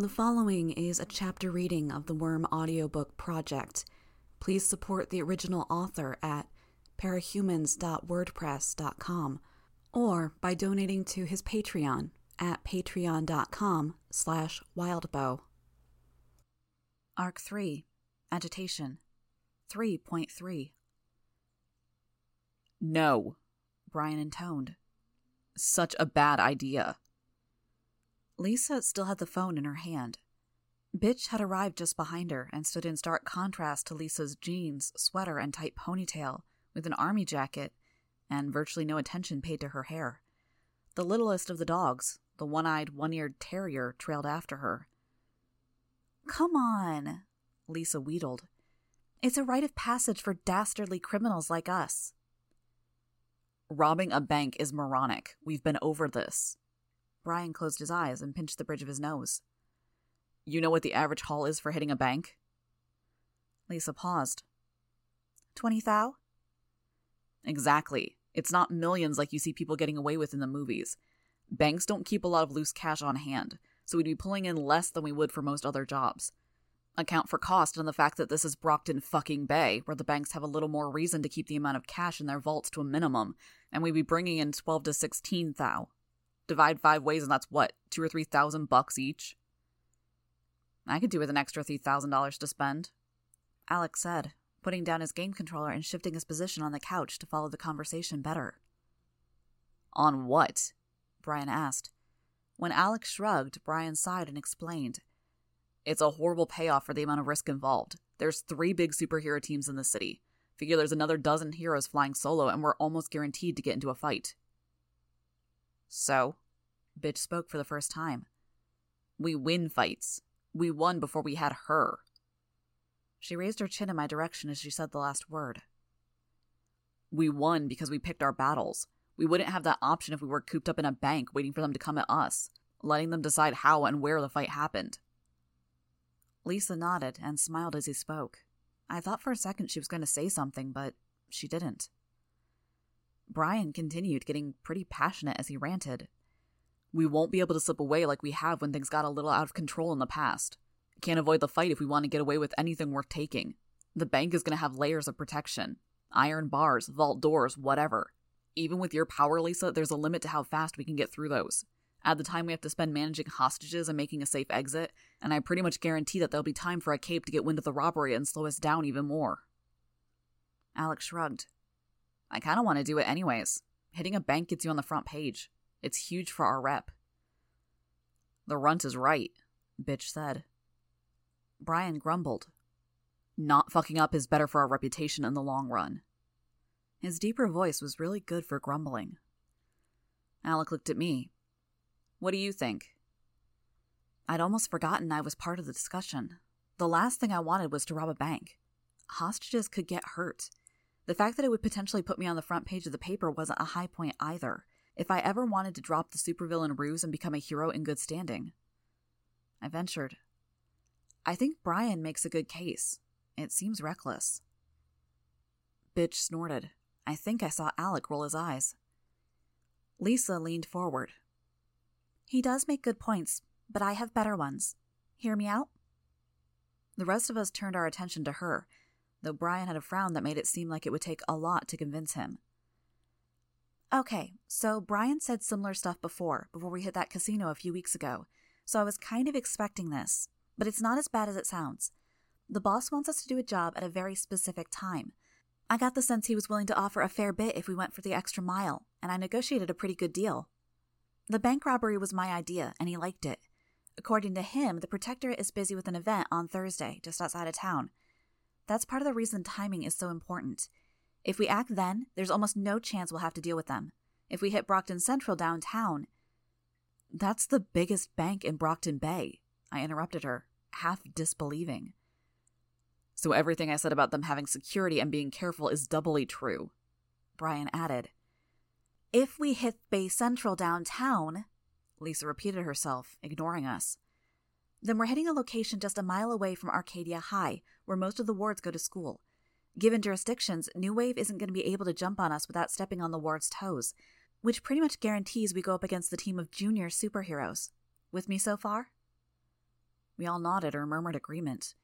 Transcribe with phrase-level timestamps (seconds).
[0.00, 3.84] The following is a chapter reading of the Worm audiobook project.
[4.38, 6.46] Please support the original author at
[7.02, 9.40] parahumans.wordpress.com
[9.92, 15.40] or by donating to his Patreon at patreon.com slash wildbow.
[17.16, 17.84] Arc 3
[18.30, 18.98] Agitation
[19.68, 20.70] 3.3
[22.80, 23.36] No,
[23.90, 24.76] Brian intoned.
[25.56, 26.98] Such a bad idea.
[28.38, 30.18] Lisa still had the phone in her hand.
[30.96, 35.38] Bitch had arrived just behind her and stood in stark contrast to Lisa's jeans, sweater,
[35.38, 36.42] and tight ponytail,
[36.74, 37.72] with an army jacket,
[38.30, 40.22] and virtually no attention paid to her hair.
[40.94, 44.86] The littlest of the dogs, the one eyed, one eared terrier, trailed after her.
[46.28, 47.22] Come on,
[47.66, 48.44] Lisa wheedled.
[49.20, 52.12] It's a rite of passage for dastardly criminals like us.
[53.68, 55.34] Robbing a bank is moronic.
[55.44, 56.56] We've been over this.
[57.28, 59.42] Brian closed his eyes and pinched the bridge of his nose.
[60.46, 62.38] You know what the average haul is for hitting a bank?
[63.68, 64.44] Lisa paused.
[65.54, 66.14] Twenty thou?
[67.44, 68.16] Exactly.
[68.32, 70.96] It's not millions like you see people getting away with in the movies.
[71.50, 74.56] Banks don't keep a lot of loose cash on hand, so we'd be pulling in
[74.56, 76.32] less than we would for most other jobs.
[76.96, 80.32] Account for cost and the fact that this is Brockton fucking Bay, where the banks
[80.32, 82.80] have a little more reason to keep the amount of cash in their vaults to
[82.80, 83.34] a minimum,
[83.70, 85.88] and we'd be bringing in 12 to 16 thou.
[86.48, 89.36] Divide five ways, and that's what, two or three thousand bucks each?
[90.88, 92.90] I could do with an extra $3,000 to spend,
[93.68, 94.32] Alec said,
[94.62, 97.58] putting down his game controller and shifting his position on the couch to follow the
[97.58, 98.54] conversation better.
[99.92, 100.72] On what?
[101.22, 101.90] Brian asked.
[102.56, 105.00] When Alec shrugged, Brian sighed and explained.
[105.84, 107.96] It's a horrible payoff for the amount of risk involved.
[108.18, 110.22] There's three big superhero teams in the city.
[110.56, 113.94] Figure there's another dozen heroes flying solo, and we're almost guaranteed to get into a
[113.94, 114.34] fight.
[115.88, 116.36] So?
[116.98, 118.26] Bitch spoke for the first time.
[119.18, 120.22] We win fights.
[120.54, 121.98] We won before we had her.
[123.20, 125.62] She raised her chin in my direction as she said the last word.
[127.10, 128.86] We won because we picked our battles.
[129.16, 131.60] We wouldn't have that option if we were cooped up in a bank waiting for
[131.60, 132.50] them to come at us,
[132.82, 134.98] letting them decide how and where the fight happened.
[136.44, 138.38] Lisa nodded and smiled as he spoke.
[138.88, 140.94] I thought for a second she was going to say something, but
[141.28, 141.88] she didn't.
[143.30, 146.08] Brian continued, getting pretty passionate as he ranted.
[146.92, 149.30] We won't be able to slip away like we have when things got a little
[149.30, 150.56] out of control in the past.
[151.00, 153.54] Can't avoid the fight if we want to get away with anything worth taking.
[153.94, 155.76] The bank is going to have layers of protection
[156.10, 158.12] iron bars, vault doors, whatever.
[158.56, 161.28] Even with your power, Lisa, there's a limit to how fast we can get through
[161.28, 161.64] those.
[162.04, 165.34] Add the time we have to spend managing hostages and making a safe exit, and
[165.34, 167.64] I pretty much guarantee that there'll be time for a cape to get wind of
[167.64, 169.40] the robbery and slow us down even more.
[170.74, 171.46] Alex shrugged.
[172.30, 173.62] I kind of want to do it anyways.
[173.90, 175.50] Hitting a bank gets you on the front page.
[175.82, 176.90] It's huge for our rep.
[178.46, 179.30] The runt is right,
[179.82, 180.44] Bitch said.
[181.60, 182.46] Brian grumbled.
[183.36, 186.02] Not fucking up is better for our reputation in the long run.
[187.00, 189.16] His deeper voice was really good for grumbling.
[190.44, 191.30] Alec looked at me.
[192.18, 192.94] What do you think?
[194.28, 196.38] I'd almost forgotten I was part of the discussion.
[196.78, 198.58] The last thing I wanted was to rob a bank.
[199.12, 200.50] Hostages could get hurt.
[201.08, 203.30] The fact that it would potentially put me on the front page of the paper
[203.30, 207.10] wasn't a high point either, if I ever wanted to drop the supervillain ruse and
[207.10, 208.52] become a hero in good standing.
[209.62, 210.18] I ventured.
[211.24, 213.00] I think Brian makes a good case.
[213.38, 214.42] It seems reckless.
[215.96, 216.72] Bitch snorted.
[217.06, 218.74] I think I saw Alec roll his eyes.
[219.98, 221.12] Lisa leaned forward.
[222.26, 223.40] He does make good points,
[223.70, 224.76] but I have better ones.
[225.16, 225.68] Hear me out?
[226.98, 228.66] The rest of us turned our attention to her,
[229.22, 231.68] though Brian had a frown that made it seem like it would take a lot
[231.68, 232.38] to convince him.
[233.92, 237.94] Okay, so Brian said similar stuff before, before we hit that casino a few weeks
[237.94, 238.26] ago,
[238.66, 240.28] so I was kind of expecting this,
[240.58, 241.92] but it's not as bad as it sounds.
[242.50, 245.12] The boss wants us to do a job at a very specific time.
[245.70, 247.94] I got the sense he was willing to offer a fair bit if we went
[247.94, 250.48] for the extra mile, and I negotiated a pretty good deal.
[251.28, 253.38] The bank robbery was my idea, and he liked it.
[253.98, 257.54] According to him, the Protectorate is busy with an event on Thursday, just outside of
[257.54, 257.90] town.
[258.68, 260.68] That's part of the reason timing is so important.
[261.24, 263.90] If we act then, there's almost no chance we'll have to deal with them.
[264.30, 266.06] If we hit Brockton Central downtown.
[267.12, 269.40] That's the biggest bank in Brockton Bay,
[269.72, 270.44] I interrupted her,
[270.74, 271.94] half disbelieving.
[273.14, 276.70] So everything I said about them having security and being careful is doubly true,
[277.38, 278.10] Brian added.
[279.12, 281.46] If we hit Bay Central downtown,
[281.98, 283.96] Lisa repeated herself, ignoring us.
[284.82, 288.26] Then we're hitting a location just a mile away from Arcadia High, where most of
[288.26, 289.20] the wards go to school.
[289.78, 293.00] Given jurisdictions, New Wave isn't going to be able to jump on us without stepping
[293.00, 293.94] on the ward's toes,
[294.40, 297.70] which pretty much guarantees we go up against the team of junior superheroes.
[298.12, 298.88] With me so far?
[300.16, 301.74] We all nodded or murmured agreement.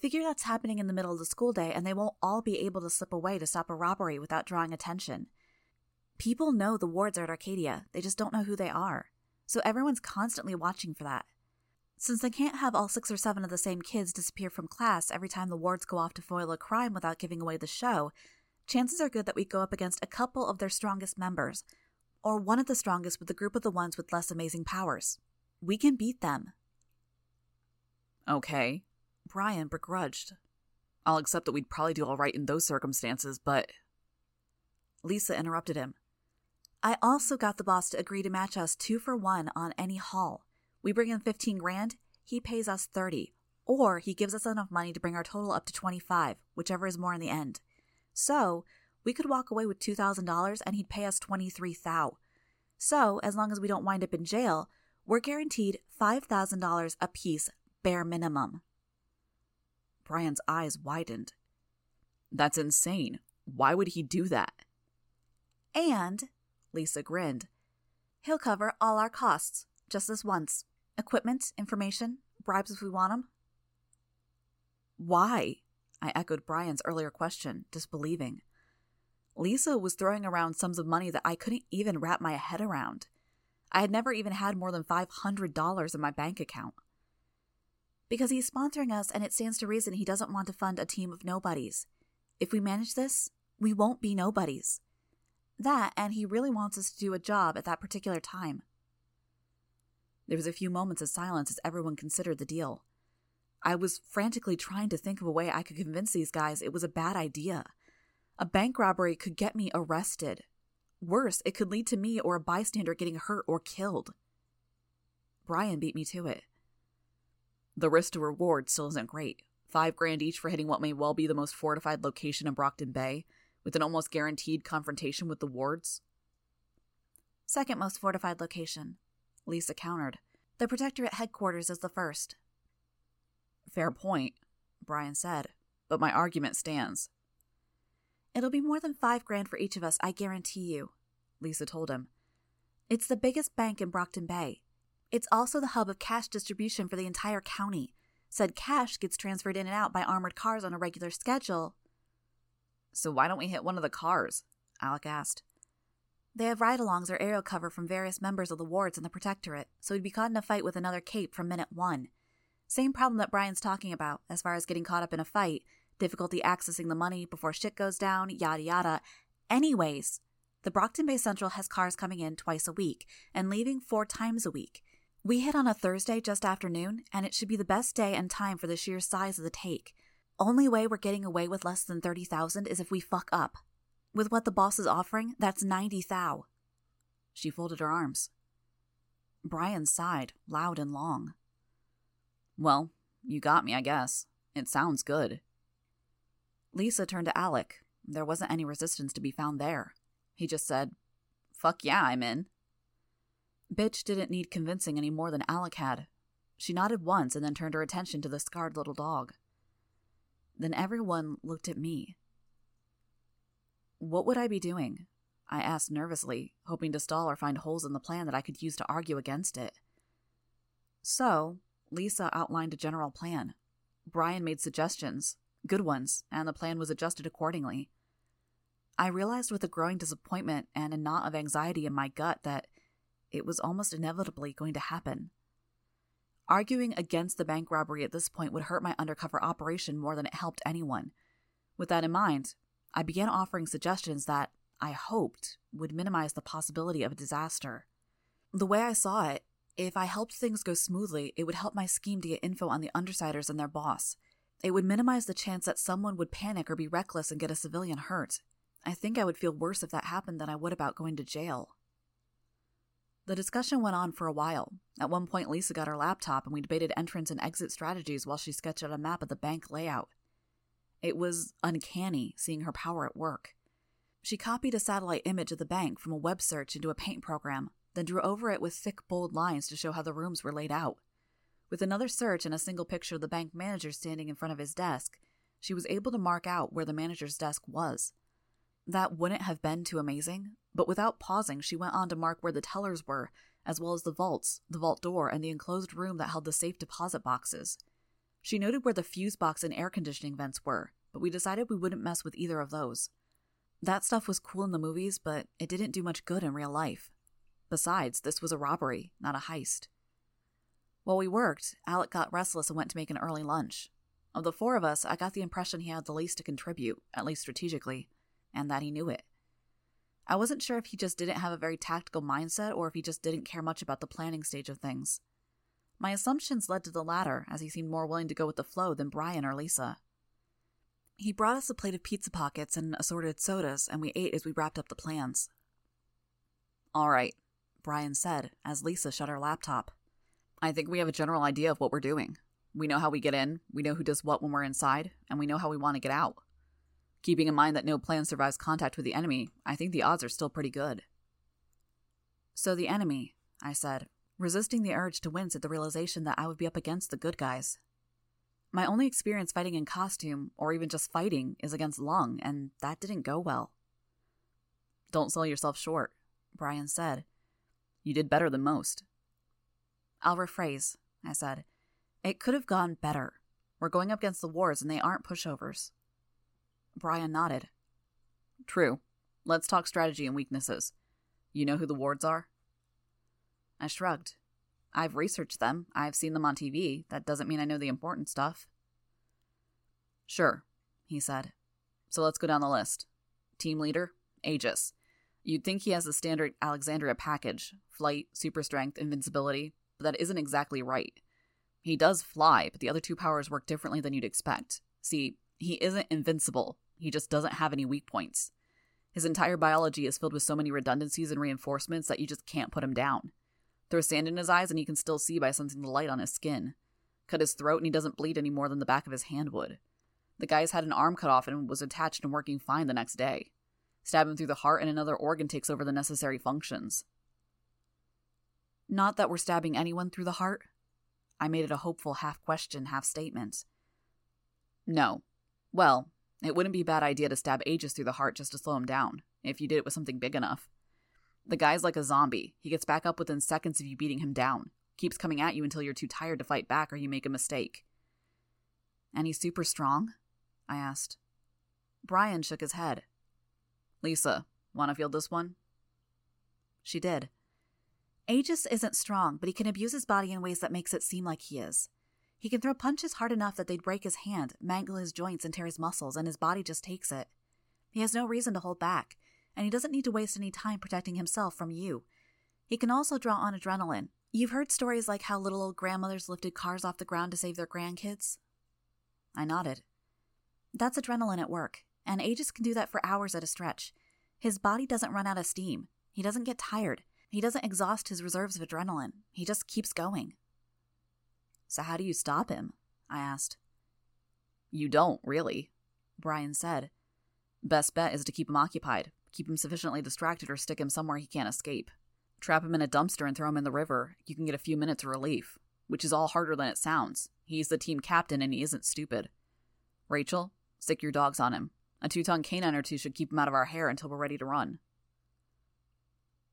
[0.00, 2.58] Figure that's happening in the middle of the school day and they won't all be
[2.60, 5.26] able to slip away to stop a robbery without drawing attention.
[6.18, 9.06] People know the wards are at Arcadia, they just don't know who they are.
[9.46, 11.26] So everyone's constantly watching for that.
[12.02, 15.10] Since they can't have all six or seven of the same kids disappear from class
[15.10, 18.10] every time the wards go off to foil a crime without giving away the show,
[18.66, 21.62] chances are good that we go up against a couple of their strongest members,
[22.24, 25.18] or one of the strongest with a group of the ones with less amazing powers.
[25.60, 26.54] We can beat them.
[28.26, 28.82] Okay.
[29.28, 30.32] Brian begrudged.
[31.04, 33.72] I'll accept that we'd probably do all right in those circumstances, but.
[35.04, 35.92] Lisa interrupted him.
[36.82, 39.96] I also got the boss to agree to match us two for one on any
[39.96, 40.46] haul.
[40.82, 43.32] We bring in 15 grand, he pays us 30,
[43.66, 46.98] or he gives us enough money to bring our total up to 25, whichever is
[46.98, 47.60] more in the end.
[48.12, 48.64] So,
[49.04, 52.18] we could walk away with $2,000 and he'd pay us 23 thou.
[52.78, 54.68] So, as long as we don't wind up in jail,
[55.06, 57.50] we're guaranteed $5,000 apiece,
[57.82, 58.62] bare minimum.
[60.04, 61.34] Brian's eyes widened.
[62.32, 63.18] That's insane.
[63.44, 64.52] Why would he do that?
[65.74, 66.24] And,
[66.72, 67.48] Lisa grinned,
[68.22, 70.64] he'll cover all our costs, just this once.
[71.00, 73.28] Equipment, information, bribes if we want them.
[74.98, 75.56] Why?
[76.02, 78.42] I echoed Brian's earlier question, disbelieving.
[79.34, 83.06] Lisa was throwing around sums of money that I couldn't even wrap my head around.
[83.72, 86.74] I had never even had more than $500 in my bank account.
[88.10, 90.84] Because he's sponsoring us, and it stands to reason he doesn't want to fund a
[90.84, 91.86] team of nobodies.
[92.40, 94.82] If we manage this, we won't be nobodies.
[95.58, 98.64] That, and he really wants us to do a job at that particular time.
[100.30, 102.84] There was a few moments of silence as everyone considered the deal.
[103.64, 106.72] I was frantically trying to think of a way I could convince these guys it
[106.72, 107.64] was a bad idea.
[108.38, 110.44] A bank robbery could get me arrested.
[111.02, 114.14] Worse, it could lead to me or a bystander getting hurt or killed.
[115.48, 116.44] Brian beat me to it.
[117.76, 119.42] The risk to reward still isn't great.
[119.68, 122.92] Five grand each for hitting what may well be the most fortified location in Brockton
[122.92, 123.24] Bay,
[123.64, 126.02] with an almost guaranteed confrontation with the wards.
[127.46, 128.96] Second most fortified location,
[129.46, 130.18] Lisa countered.
[130.58, 132.36] The Protectorate headquarters is the first.
[133.70, 134.34] Fair point,
[134.84, 135.48] Brian said,
[135.88, 137.08] but my argument stands.
[138.34, 140.90] It'll be more than five grand for each of us, I guarantee you,
[141.40, 142.08] Lisa told him.
[142.88, 144.60] It's the biggest bank in Brockton Bay.
[145.10, 147.94] It's also the hub of cash distribution for the entire county.
[148.28, 151.74] Said cash gets transferred in and out by armored cars on a regular schedule.
[152.92, 154.44] So why don't we hit one of the cars?
[154.80, 155.42] Alec asked.
[156.34, 159.10] They have ride alongs or aerial cover from various members of the wards in the
[159.10, 162.08] Protectorate, so we'd be caught in a fight with another cape from minute one.
[162.68, 165.64] Same problem that Brian's talking about, as far as getting caught up in a fight,
[165.98, 169.00] difficulty accessing the money before shit goes down, yada yada.
[169.50, 170.20] Anyways,
[170.62, 174.46] the Brockton Bay Central has cars coming in twice a week and leaving four times
[174.46, 174.82] a week.
[175.24, 178.30] We hit on a Thursday just afternoon, and it should be the best day and
[178.30, 179.94] time for the sheer size of the take.
[180.38, 183.56] Only way we're getting away with less than 30,000 is if we fuck up.
[184.14, 186.46] With what the boss is offering, that's 90 thou.
[187.32, 188.30] She folded her arms.
[189.44, 191.34] Brian sighed, loud and long.
[192.58, 192.90] Well,
[193.24, 194.26] you got me, I guess.
[194.54, 195.40] It sounds good.
[196.72, 197.82] Lisa turned to Alec.
[198.06, 199.94] There wasn't any resistance to be found there.
[200.34, 200.92] He just said,
[201.52, 202.46] Fuck yeah, I'm in.
[203.72, 206.06] Bitch didn't need convincing any more than Alec had.
[206.56, 209.34] She nodded once and then turned her attention to the scarred little dog.
[210.58, 212.16] Then everyone looked at me.
[214.00, 215.06] What would I be doing?
[215.50, 218.62] I asked nervously, hoping to stall or find holes in the plan that I could
[218.62, 219.78] use to argue against it.
[221.02, 221.58] So,
[221.90, 223.52] Lisa outlined a general plan.
[224.10, 227.90] Brian made suggestions, good ones, and the plan was adjusted accordingly.
[228.98, 232.68] I realized with a growing disappointment and a knot of anxiety in my gut that
[233.30, 235.28] it was almost inevitably going to happen.
[236.48, 240.24] Arguing against the bank robbery at this point would hurt my undercover operation more than
[240.24, 241.12] it helped anyone.
[241.76, 242.54] With that in mind,
[242.94, 247.86] I began offering suggestions that I hoped would minimize the possibility of a disaster.
[248.52, 249.44] The way I saw it,
[249.76, 252.80] if I helped things go smoothly, it would help my scheme to get info on
[252.80, 254.16] the undersiders and their boss.
[254.62, 257.56] It would minimize the chance that someone would panic or be reckless and get a
[257.56, 258.40] civilian hurt.
[258.84, 261.24] I think I would feel worse if that happened than I would about going to
[261.24, 261.70] jail.
[263.26, 264.72] The discussion went on for a while.
[264.98, 268.36] At one point, Lisa got her laptop and we debated entrance and exit strategies while
[268.36, 270.08] she sketched out a map of the bank layout.
[271.02, 273.54] It was uncanny seeing her power at work.
[274.22, 277.22] She copied a satellite image of the bank from a web search into a paint
[277.22, 280.52] program, then drew over it with thick, bold lines to show how the rooms were
[280.52, 280.98] laid out.
[281.70, 284.58] With another search and a single picture of the bank manager standing in front of
[284.58, 285.16] his desk,
[285.60, 288.12] she was able to mark out where the manager's desk was.
[288.86, 292.52] That wouldn't have been too amazing, but without pausing, she went on to mark where
[292.52, 293.30] the tellers were,
[293.64, 296.52] as well as the vaults, the vault door, and the enclosed room that held the
[296.52, 297.78] safe deposit boxes.
[298.42, 301.76] She noted where the fuse box and air conditioning vents were, but we decided we
[301.76, 303.10] wouldn't mess with either of those.
[303.82, 306.70] That stuff was cool in the movies, but it didn't do much good in real
[306.70, 307.10] life.
[307.70, 309.88] Besides, this was a robbery, not a heist.
[311.04, 313.90] While we worked, Alec got restless and went to make an early lunch.
[314.34, 317.02] Of the four of us, I got the impression he had the least to contribute,
[317.14, 318.08] at least strategically,
[318.54, 319.22] and that he knew it.
[320.26, 323.02] I wasn't sure if he just didn't have a very tactical mindset or if he
[323.02, 325.20] just didn't care much about the planning stage of things.
[326.00, 328.64] My assumptions led to the latter, as he seemed more willing to go with the
[328.64, 329.98] flow than Brian or Lisa.
[331.14, 334.46] He brought us a plate of pizza pockets and assorted sodas, and we ate as
[334.46, 335.50] we wrapped up the plans.
[336.94, 337.34] All right,
[337.82, 339.90] Brian said as Lisa shut her laptop.
[340.62, 342.38] I think we have a general idea of what we're doing.
[342.74, 345.38] We know how we get in, we know who does what when we're inside, and
[345.38, 346.36] we know how we want to get out.
[347.22, 350.24] Keeping in mind that no plan survives contact with the enemy, I think the odds
[350.24, 351.02] are still pretty good.
[352.54, 354.06] So, the enemy, I said,
[354.40, 357.18] resisting the urge to wince at the realization that I would be up against the
[357.18, 357.78] good guys.
[358.72, 363.00] My only experience fighting in costume, or even just fighting, is against Lung, and that
[363.00, 363.70] didn't go well.
[365.12, 366.12] Don't sell yourself short,
[366.56, 367.24] Brian said.
[368.02, 369.04] You did better than most.
[370.22, 371.64] I'll rephrase, I said.
[372.24, 373.34] It could have gone better.
[373.78, 375.90] We're going up against the wards, and they aren't pushovers.
[376.96, 377.68] Brian nodded.
[378.66, 379.00] True.
[379.44, 380.92] Let's talk strategy and weaknesses.
[381.52, 382.46] You know who the wards are?
[383.80, 384.34] I shrugged.
[384.92, 385.86] I've researched them.
[385.94, 387.04] I've seen them on TV.
[387.10, 388.66] That doesn't mean I know the important stuff.
[390.26, 390.64] Sure,
[391.06, 391.52] he said.
[392.08, 393.06] So let's go down the list.
[393.58, 394.12] Team leader,
[394.44, 394.92] Aegis.
[395.42, 400.38] You'd think he has the standard Alexandria package flight, super strength, invincibility, but that isn't
[400.38, 401.12] exactly right.
[401.82, 404.80] He does fly, but the other two powers work differently than you'd expect.
[405.00, 408.52] See, he isn't invincible, he just doesn't have any weak points.
[409.12, 412.70] His entire biology is filled with so many redundancies and reinforcements that you just can't
[412.70, 413.32] put him down.
[413.90, 416.20] Throw sand in his eyes and he can still see by sensing the light on
[416.20, 416.74] his skin.
[417.26, 419.50] Cut his throat and he doesn't bleed any more than the back of his hand
[419.52, 419.78] would.
[420.38, 423.14] The guy's had an arm cut off and was attached and working fine the next
[423.14, 423.50] day.
[424.02, 427.04] Stab him through the heart and another organ takes over the necessary functions.
[428.88, 430.62] Not that we're stabbing anyone through the heart.
[431.40, 433.64] I made it a hopeful half question, half statement.
[434.86, 435.22] No.
[435.72, 436.08] Well,
[436.42, 438.76] it wouldn't be a bad idea to stab Aegis through the heart just to slow
[438.76, 440.68] him down, if you did it with something big enough.
[441.46, 442.54] The guy's like a zombie.
[442.60, 444.70] He gets back up within seconds of you beating him down.
[444.96, 447.30] Keeps coming at you until you're too tired to fight back or you make a
[447.30, 447.84] mistake.
[449.14, 450.12] And he's super strong?
[450.68, 451.16] I asked.
[452.04, 453.02] Brian shook his head.
[454.02, 455.56] Lisa, want to field this one?
[456.82, 457.28] She did.
[458.28, 461.24] Aegis isn't strong, but he can abuse his body in ways that makes it seem
[461.24, 461.88] like he is.
[462.38, 465.52] He can throw punches hard enough that they'd break his hand, mangle his joints, and
[465.52, 467.28] tear his muscles, and his body just takes it.
[467.90, 469.16] He has no reason to hold back,
[469.56, 472.04] and he doesn't need to waste any time protecting himself from you.
[472.66, 474.08] He can also draw on adrenaline.
[474.32, 477.56] You've heard stories like how little old grandmothers lifted cars off the ground to save
[477.56, 478.38] their grandkids?
[479.36, 479.82] I nodded.
[480.72, 483.92] That's adrenaline at work, and Aegis can do that for hours at a stretch.
[484.38, 485.88] His body doesn't run out of steam.
[486.12, 487.02] He doesn't get tired.
[487.28, 489.12] He doesn't exhaust his reserves of adrenaline.
[489.30, 490.34] He just keeps going.
[491.68, 492.72] So, how do you stop him?
[493.08, 493.56] I asked.
[494.70, 495.70] You don't, really,
[496.18, 496.90] Brian said.
[497.62, 501.18] Best bet is to keep him occupied, keep him sufficiently distracted, or stick him somewhere
[501.18, 501.90] he can't escape.
[502.40, 504.16] Trap him in a dumpster and throw him in the river.
[504.26, 505.58] You can get a few minutes of relief,
[505.88, 507.28] which is all harder than it sounds.
[507.44, 509.28] He's the team captain and he isn't stupid.
[510.08, 511.70] Rachel, stick your dogs on him.
[512.02, 514.16] A two ton canine or two should keep him out of our hair until we're
[514.16, 514.78] ready to run.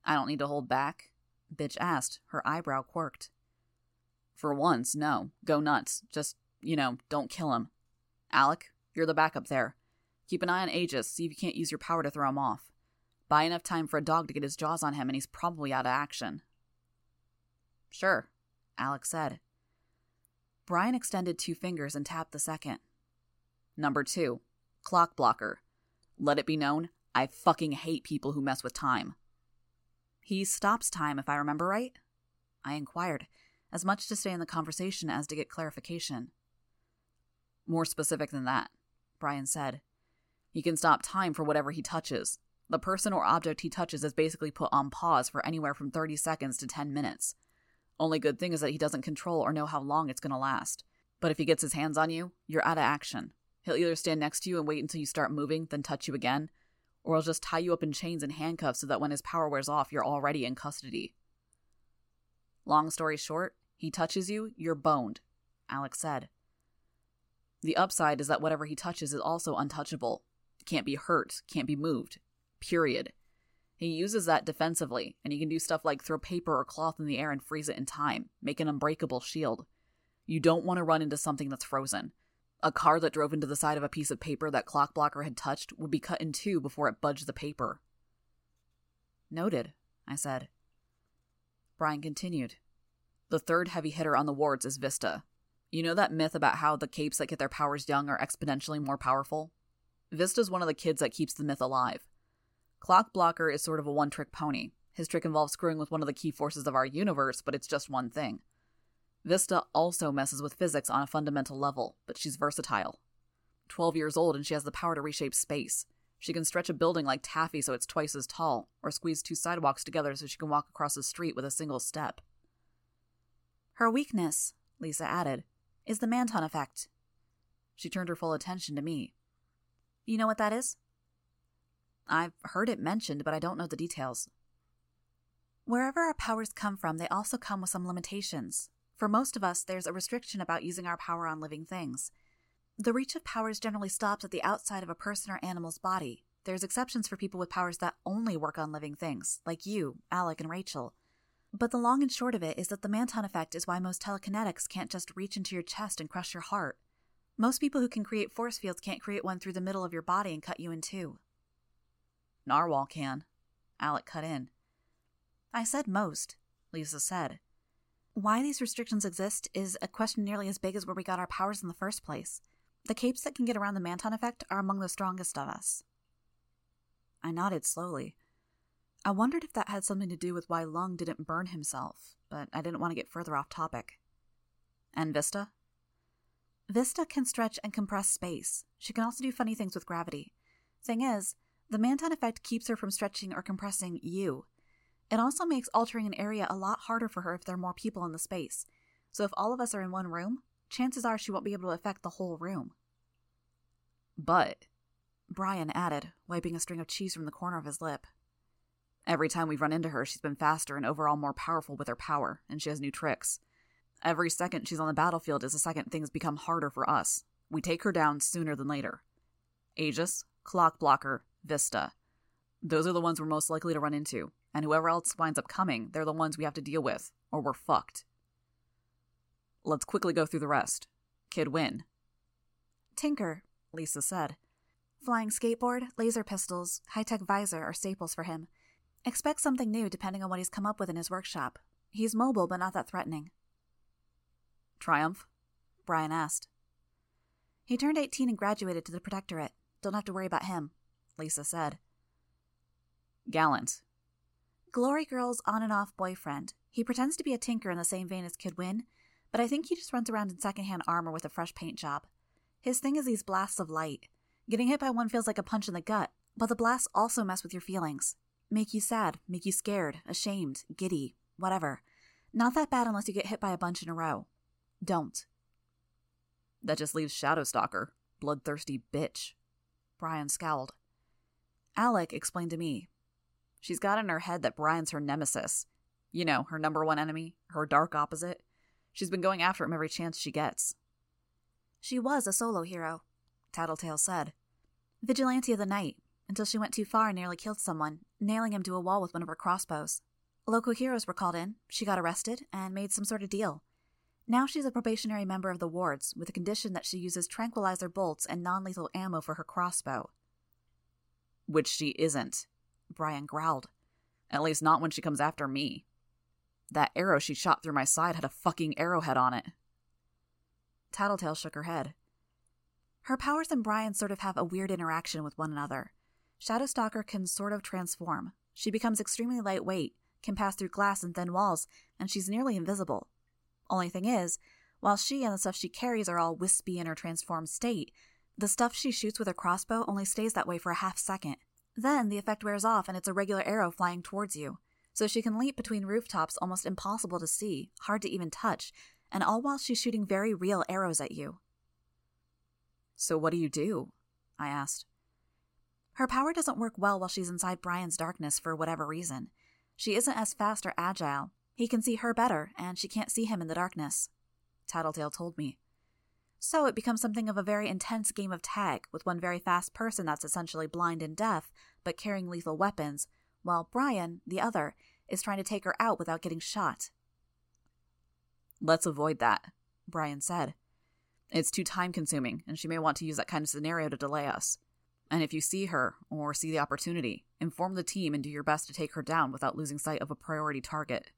[0.04, 1.12] I don't need to hold back?
[1.56, 3.30] Bitch asked, her eyebrow quirked.
[4.36, 5.32] For once, no.
[5.46, 6.04] Go nuts.
[6.12, 7.70] Just, you know, don't kill him.
[8.32, 9.76] Alec, you're the backup there.
[10.28, 12.38] Keep an eye on Aegis, see if you can't use your power to throw him
[12.38, 12.72] off.
[13.30, 15.74] Buy enough time for a dog to get his jaws on him, and he's probably
[15.74, 16.42] out of action.
[17.90, 18.30] Sure,
[18.78, 19.40] Alec said.
[20.66, 22.80] Brian extended two fingers and tapped the second.
[23.78, 24.42] Number two,
[24.86, 25.56] Clockblocker.
[26.20, 29.16] Let it be known, I fucking hate people who mess with time.
[30.20, 31.94] He stops time, if I remember right?
[32.66, 33.28] I inquired,
[33.72, 36.32] as much to stay in the conversation as to get clarification.
[37.66, 38.70] More specific than that,
[39.20, 39.82] Brian said.
[40.58, 42.40] He can stop time for whatever he touches.
[42.68, 46.16] The person or object he touches is basically put on pause for anywhere from 30
[46.16, 47.36] seconds to 10 minutes.
[48.00, 50.38] Only good thing is that he doesn't control or know how long it's going to
[50.40, 50.84] last.
[51.20, 53.34] But if he gets his hands on you, you're out of action.
[53.62, 56.16] He'll either stand next to you and wait until you start moving, then touch you
[56.16, 56.50] again,
[57.04, 59.48] or he'll just tie you up in chains and handcuffs so that when his power
[59.48, 61.14] wears off, you're already in custody.
[62.66, 65.20] Long story short, he touches you, you're boned,
[65.70, 66.30] Alec said.
[67.62, 70.24] The upside is that whatever he touches is also untouchable,
[70.68, 72.20] can't be hurt, can't be moved.
[72.60, 73.14] Period.
[73.76, 77.06] He uses that defensively, and he can do stuff like throw paper or cloth in
[77.06, 79.66] the air and freeze it in time, make an unbreakable shield.
[80.26, 82.12] You don't want to run into something that's frozen.
[82.62, 85.38] A car that drove into the side of a piece of paper that Clockblocker had
[85.38, 87.80] touched would be cut in two before it budged the paper.
[89.30, 89.74] Noted,
[90.08, 90.48] I said.
[91.78, 92.56] Brian continued.
[93.30, 95.24] The third heavy hitter on the wards is Vista.
[95.72, 98.84] You know that myth about how the capes that get their powers young are exponentially
[98.84, 99.52] more powerful?
[100.12, 102.08] Vista's one of the kids that keeps the myth alive.
[102.82, 104.72] Clockblocker is sort of a one trick pony.
[104.94, 107.68] His trick involves screwing with one of the key forces of our universe, but it's
[107.68, 108.40] just one thing.
[109.26, 113.00] Vista also messes with physics on a fundamental level, but she's versatile.
[113.68, 115.86] 12 years old and she has the power to reshape space.
[116.20, 119.36] She can stretch a building like taffy so it's twice as tall, or squeeze two
[119.36, 122.22] sidewalks together so she can walk across the street with a single step.
[123.74, 125.44] Her weakness, Lisa added,
[125.86, 126.88] is the Manton effect.
[127.76, 129.14] She turned her full attention to me.
[130.08, 130.78] You know what that is?
[132.08, 134.30] I've heard it mentioned, but I don't know the details.
[135.66, 138.70] Wherever our powers come from, they also come with some limitations.
[138.96, 142.12] For most of us, there's a restriction about using our power on living things.
[142.80, 146.24] The reach of powers generally stops at the outside of a person or animal's body.
[146.46, 150.40] There's exceptions for people with powers that only work on living things, like you, Alec,
[150.40, 150.94] and Rachel.
[151.52, 154.02] But the long and short of it is that the Manton effect is why most
[154.02, 156.78] telekinetics can't just reach into your chest and crush your heart.
[157.38, 160.02] Most people who can create force fields can't create one through the middle of your
[160.02, 161.20] body and cut you in two.
[162.46, 163.24] Narwhal can.
[163.80, 164.50] Alec cut in.
[165.54, 166.36] I said most,
[166.74, 167.40] Lisa said.
[168.16, 171.28] Why these restrictions exist is a question nearly as big as where we got our
[171.28, 172.42] powers in the first place.
[172.86, 175.84] The capes that can get around the Manton effect are among the strongest of us.
[177.24, 178.16] I nodded slowly.
[179.06, 182.50] I wondered if that had something to do with why Lung didn't burn himself, but
[182.52, 184.00] I didn't want to get further off topic.
[184.94, 185.50] And Vista?
[186.70, 188.66] Vista can stretch and compress space.
[188.78, 190.34] She can also do funny things with gravity.
[190.84, 191.36] Thing is,
[191.70, 194.46] the Manton effect keeps her from stretching or compressing you.
[195.10, 197.74] It also makes altering an area a lot harder for her if there are more
[197.74, 198.66] people in the space.
[199.12, 201.70] So if all of us are in one room, chances are she won't be able
[201.70, 202.72] to affect the whole room.
[204.18, 204.66] But,
[205.30, 208.06] Brian added, wiping a string of cheese from the corner of his lip.
[209.06, 211.96] Every time we've run into her, she's been faster and overall more powerful with her
[211.96, 213.40] power, and she has new tricks.
[214.04, 217.24] Every second she's on the battlefield is a second things become harder for us.
[217.50, 219.02] We take her down sooner than later.
[219.76, 221.92] Aegis, Clockblocker, Vista.
[222.62, 225.48] Those are the ones we're most likely to run into, and whoever else winds up
[225.48, 228.04] coming, they're the ones we have to deal with, or we're fucked.
[229.64, 230.88] Let's quickly go through the rest.
[231.30, 231.84] Kid Win.
[232.96, 234.36] Tinker, Lisa said.
[235.04, 238.48] Flying skateboard, laser pistols, high tech visor are staples for him.
[239.06, 241.60] Expect something new depending on what he's come up with in his workshop.
[241.92, 243.30] He's mobile, but not that threatening.
[244.80, 245.26] Triumph?
[245.86, 246.48] Brian asked.
[247.64, 249.52] He turned 18 and graduated to the Protectorate.
[249.82, 250.72] Don't have to worry about him,
[251.18, 251.78] Lisa said.
[253.30, 253.82] Gallant.
[254.72, 256.54] Glory Girl's on and off boyfriend.
[256.70, 258.84] He pretends to be a tinker in the same vein as Kid Win,
[259.32, 262.06] but I think he just runs around in secondhand armor with a fresh paint job.
[262.62, 264.08] His thing is these blasts of light.
[264.50, 267.24] Getting hit by one feels like a punch in the gut, but the blasts also
[267.24, 268.16] mess with your feelings.
[268.50, 271.82] Make you sad, make you scared, ashamed, giddy, whatever.
[272.34, 274.28] Not that bad unless you get hit by a bunch in a row.
[274.84, 275.26] Don't.
[276.64, 277.88] That just leaves Shadowstalker,
[278.20, 279.34] bloodthirsty bitch.
[280.00, 280.74] Brian scowled.
[281.76, 282.90] Alec explained to me.
[283.60, 285.66] She's got in her head that Brian's her nemesis.
[286.12, 288.42] You know, her number one enemy, her dark opposite.
[288.94, 290.76] She's been going after him every chance she gets.
[291.80, 293.04] She was a solo hero,
[293.52, 294.34] Tattletale said.
[295.04, 298.64] Vigilante of the night, until she went too far and nearly killed someone, nailing him
[298.64, 300.02] to a wall with one of her crossbows.
[300.48, 303.62] Local heroes were called in, she got arrested, and made some sort of deal.
[304.28, 307.88] Now she's a probationary member of the wards, with the condition that she uses tranquilizer
[307.88, 310.10] bolts and non lethal ammo for her crossbow.
[311.46, 312.46] Which she isn't,
[312.94, 313.70] Brian growled.
[314.30, 315.86] At least not when she comes after me.
[316.70, 319.46] That arrow she shot through my side had a fucking arrowhead on it.
[320.92, 321.94] Tattletale shook her head.
[323.04, 325.94] Her powers and Brian sort of have a weird interaction with one another.
[326.42, 328.34] Shadowstalker can sort of transform.
[328.54, 333.08] She becomes extremely lightweight, can pass through glass and thin walls, and she's nearly invisible.
[333.70, 334.40] Only thing is,
[334.80, 337.92] while she and the stuff she carries are all wispy in her transformed state,
[338.38, 341.38] the stuff she shoots with her crossbow only stays that way for a half second.
[341.76, 344.60] Then the effect wears off and it's a regular arrow flying towards you.
[344.94, 348.72] So she can leap between rooftops almost impossible to see, hard to even touch,
[349.12, 351.40] and all while she's shooting very real arrows at you.
[352.96, 353.92] So what do you do?
[354.40, 354.86] I asked.
[355.94, 359.30] Her power doesn't work well while she's inside Brian's darkness for whatever reason.
[359.76, 363.26] She isn't as fast or agile, he can see her better, and she can't see
[363.26, 364.10] him in the darkness,
[364.68, 365.58] Tattletale told me.
[366.38, 369.74] So it becomes something of a very intense game of tag with one very fast
[369.74, 371.52] person that's essentially blind and deaf,
[371.84, 373.08] but carrying lethal weapons,
[373.42, 374.76] while Brian, the other,
[375.10, 376.92] is trying to take her out without getting shot.
[378.62, 379.46] Let's avoid that,
[379.88, 380.54] Brian said.
[381.32, 383.98] It's too time consuming, and she may want to use that kind of scenario to
[383.98, 384.60] delay us.
[385.10, 388.44] And if you see her, or see the opportunity, inform the team and do your
[388.44, 391.10] best to take her down without losing sight of a priority target.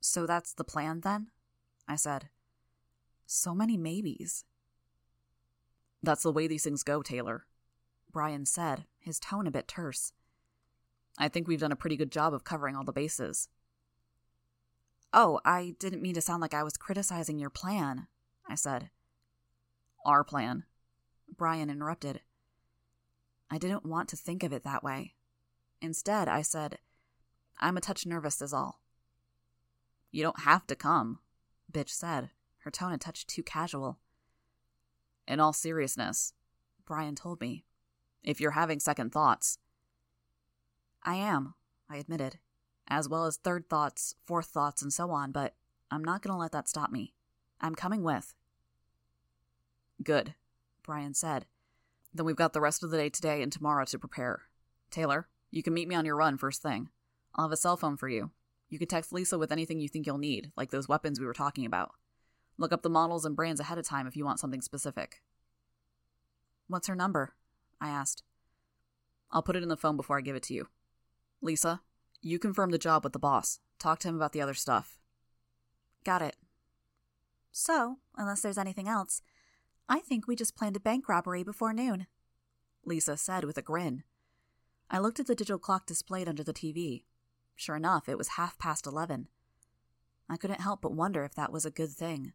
[0.00, 1.28] So that's the plan then?
[1.88, 2.28] I said.
[3.26, 4.44] So many maybes.
[6.02, 7.46] That's the way these things go, Taylor,
[8.12, 10.12] Brian said, his tone a bit terse.
[11.18, 13.48] I think we've done a pretty good job of covering all the bases.
[15.12, 18.06] Oh, I didn't mean to sound like I was criticizing your plan,
[18.48, 18.90] I said.
[20.04, 20.64] Our plan,
[21.36, 22.20] Brian interrupted.
[23.50, 25.14] I didn't want to think of it that way.
[25.80, 26.78] Instead, I said,
[27.58, 28.80] I'm a touch nervous, is all.
[30.16, 31.18] You don't have to come,
[31.70, 33.98] Bitch said, her tone a touch too casual.
[35.28, 36.32] In all seriousness,
[36.86, 37.66] Brian told me,
[38.24, 39.58] if you're having second thoughts.
[41.02, 41.52] I am,
[41.90, 42.38] I admitted
[42.88, 45.54] as well as third thoughts, fourth thoughts, and so on, but
[45.90, 47.12] I'm not going to let that stop me.
[47.60, 48.32] I'm coming with.
[50.02, 50.34] Good,
[50.82, 51.44] Brian said.
[52.14, 54.44] Then we've got the rest of the day today and tomorrow to prepare.
[54.90, 56.88] Taylor, you can meet me on your run first thing.
[57.34, 58.30] I'll have a cell phone for you.
[58.68, 61.32] You can text Lisa with anything you think you'll need, like those weapons we were
[61.32, 61.92] talking about.
[62.58, 65.22] Look up the models and brands ahead of time if you want something specific.
[66.68, 67.34] What's her number?
[67.80, 68.22] I asked.
[69.30, 70.68] I'll put it in the phone before I give it to you.
[71.40, 71.82] Lisa,
[72.20, 73.60] you confirm the job with the boss.
[73.78, 74.98] Talk to him about the other stuff.
[76.04, 76.36] Got it.
[77.52, 79.22] So, unless there's anything else,
[79.88, 82.06] I think we just planned a bank robbery before noon,
[82.84, 84.02] Lisa said with a grin.
[84.90, 87.04] I looked at the digital clock displayed under the TV.
[87.56, 89.28] Sure enough, it was half past eleven.
[90.28, 92.32] I couldn't help but wonder if that was a good thing.